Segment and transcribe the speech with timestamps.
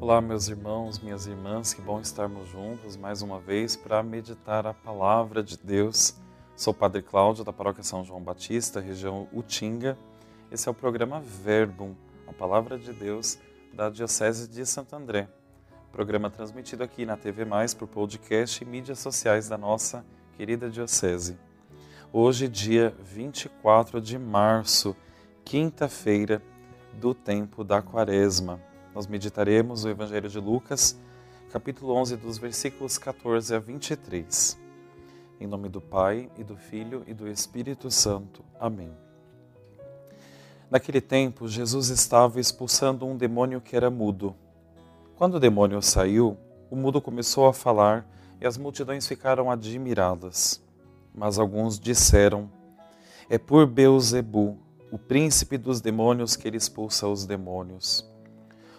[0.00, 4.72] Olá, meus irmãos, minhas irmãs, que bom estarmos juntos mais uma vez para meditar a
[4.72, 6.14] palavra de Deus.
[6.54, 9.98] Sou o Padre Cláudio, da Paróquia São João Batista, região Utinga.
[10.52, 11.96] Esse é o programa Verbum,
[12.28, 13.40] a palavra de Deus
[13.74, 15.28] da Diocese de Santo André.
[15.90, 21.36] Programa transmitido aqui na TV Mais por podcast e mídias sociais da nossa querida Diocese.
[22.12, 24.94] Hoje, dia 24 de março,
[25.44, 26.40] quinta-feira
[26.94, 28.67] do tempo da Quaresma
[28.98, 30.98] nós meditaremos o Evangelho de Lucas,
[31.52, 34.58] capítulo 11, dos versículos 14 a 23.
[35.40, 38.42] Em nome do Pai, e do Filho, e do Espírito Santo.
[38.58, 38.90] Amém.
[40.68, 44.34] Naquele tempo, Jesus estava expulsando um demônio que era mudo.
[45.14, 46.36] Quando o demônio saiu,
[46.68, 48.04] o mudo começou a falar
[48.40, 50.60] e as multidões ficaram admiradas.
[51.14, 52.50] Mas alguns disseram:
[53.30, 54.58] É por Beuzebu,
[54.90, 58.04] o príncipe dos demônios, que ele expulsa os demônios.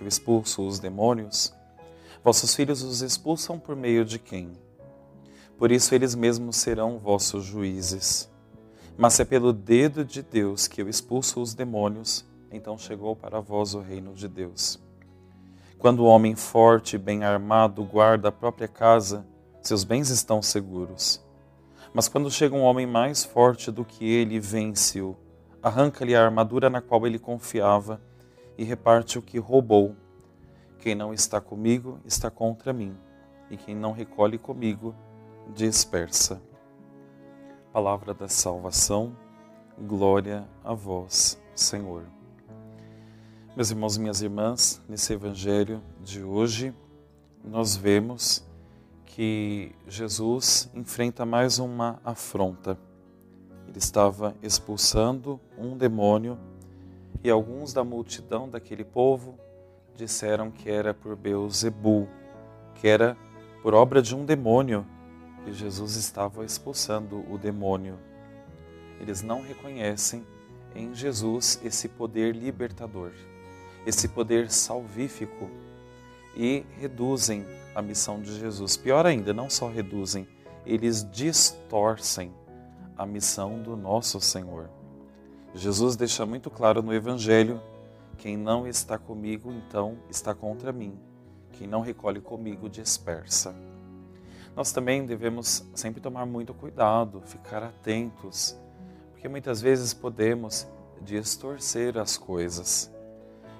[0.00, 1.52] que eu expulso os demônios,
[2.24, 4.50] vossos filhos os expulsam por meio de quem?
[5.58, 8.30] Por isso eles mesmos serão vossos juízes.
[8.96, 13.74] Mas é pelo dedo de Deus que eu expulso os demônios, então chegou para vós
[13.74, 14.80] o reino de Deus.
[15.78, 19.26] Quando o homem forte e bem armado guarda a própria casa,
[19.60, 21.22] seus bens estão seguros.
[21.92, 25.14] Mas quando chega um homem mais forte do que ele, vence-o,
[25.62, 28.00] arranca-lhe a armadura na qual ele confiava
[28.60, 29.96] e reparte o que roubou.
[30.80, 32.94] Quem não está comigo está contra mim,
[33.50, 34.94] e quem não recolhe comigo
[35.54, 36.42] dispersa.
[37.72, 39.16] Palavra da salvação,
[39.78, 42.04] glória a vós, Senhor.
[43.56, 46.74] Meus irmãos e minhas irmãs, nesse evangelho de hoje,
[47.42, 48.46] nós vemos
[49.06, 52.78] que Jesus enfrenta mais uma afronta.
[53.66, 56.38] Ele estava expulsando um demônio
[57.22, 59.38] e alguns da multidão daquele povo
[59.94, 62.08] disseram que era por Beuzebu,
[62.74, 63.16] que era
[63.62, 64.86] por obra de um demônio
[65.44, 67.98] que Jesus estava expulsando o demônio.
[69.00, 70.26] Eles não reconhecem
[70.74, 73.12] em Jesus esse poder libertador,
[73.86, 75.50] esse poder salvífico
[76.36, 77.44] e reduzem
[77.74, 78.76] a missão de Jesus.
[78.76, 80.28] Pior ainda, não só reduzem,
[80.64, 82.32] eles distorcem
[82.96, 84.70] a missão do nosso Senhor.
[85.54, 87.60] Jesus deixa muito claro no Evangelho:
[88.16, 90.98] quem não está comigo, então está contra mim.
[91.52, 93.54] Quem não recolhe comigo, dispersa.
[94.54, 98.56] Nós também devemos sempre tomar muito cuidado, ficar atentos,
[99.12, 100.66] porque muitas vezes podemos
[101.02, 102.90] distorcer as coisas,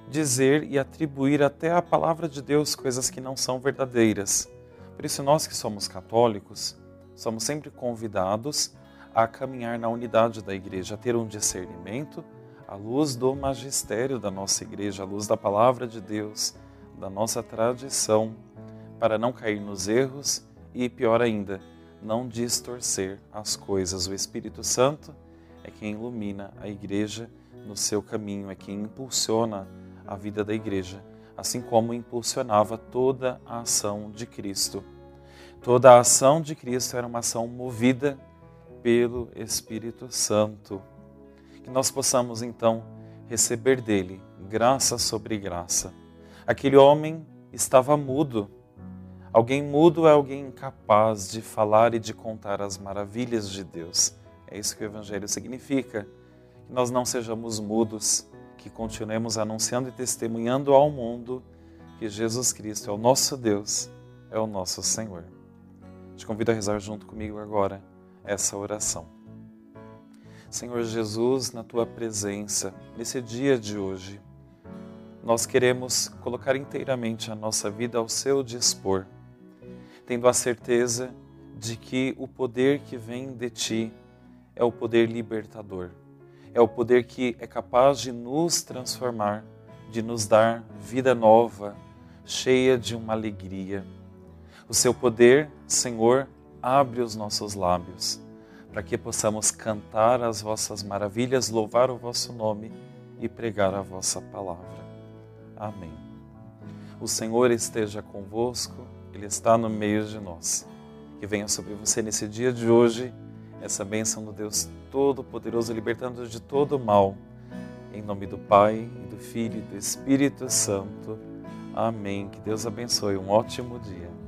[0.09, 4.49] dizer e atribuir até à palavra de Deus coisas que não são verdadeiras.
[4.95, 6.77] Por isso, nós que somos católicos,
[7.15, 8.75] somos sempre convidados
[9.15, 12.25] a caminhar na unidade da igreja, a ter um discernimento
[12.67, 16.55] à luz do magistério da nossa igreja, à luz da palavra de Deus,
[16.99, 18.35] da nossa tradição,
[18.99, 21.61] para não cair nos erros e, pior ainda,
[22.03, 24.07] não distorcer as coisas.
[24.07, 25.15] O Espírito Santo
[25.65, 27.29] é quem ilumina a igreja
[27.67, 29.67] no seu caminho, é quem impulsiona
[30.07, 31.03] a vida da igreja,
[31.37, 34.85] assim como impulsionava toda a ação de Cristo.
[35.63, 38.19] Toda a ação de Cristo era uma ação movida
[38.83, 40.81] pelo Espírito Santo.
[41.63, 42.83] Que nós possamos então
[43.29, 45.93] receber dele graça sobre graça.
[46.47, 48.51] Aquele homem estava mudo.
[49.33, 54.15] Alguém mudo é alguém incapaz de falar e de contar as maravilhas de Deus.
[54.49, 56.09] É isso que o Evangelho significa.
[56.67, 58.29] Que nós não sejamos mudos,
[58.59, 61.43] que continuemos anunciando e testemunhando ao mundo
[61.99, 63.89] que Jesus Cristo é o nosso Deus,
[64.31, 65.25] é o nosso Senhor.
[66.17, 67.81] Te convido a rezar junto comigo agora
[68.25, 69.07] essa oração.
[70.51, 74.21] Senhor Jesus, na tua presença, nesse dia de hoje,
[75.23, 79.07] nós queremos colocar inteiramente a nossa vida ao seu dispor,
[80.07, 81.15] tendo a certeza
[81.57, 83.93] de que o poder que vem de ti
[84.57, 85.91] é o poder libertador,
[86.53, 89.45] é o poder que é capaz de nos transformar,
[89.91, 91.77] de nos dar vida nova,
[92.25, 93.85] cheia de uma alegria.
[94.69, 96.29] O seu poder, Senhor,
[96.63, 98.21] abre os nossos lábios,
[98.71, 102.73] para que possamos cantar as vossas maravilhas, louvar o vosso nome
[103.19, 104.81] e pregar a vossa palavra.
[105.57, 105.93] Amém.
[107.01, 110.67] O Senhor esteja convosco, Ele está no meio de nós.
[111.19, 113.13] Que venha sobre você nesse dia de hoje
[113.61, 117.17] essa bênção do Deus Todo-Poderoso, libertando de todo mal.
[117.93, 121.19] Em nome do Pai, do Filho e do Espírito Santo.
[121.75, 122.29] Amém.
[122.29, 123.17] Que Deus abençoe.
[123.17, 124.20] Um ótimo dia.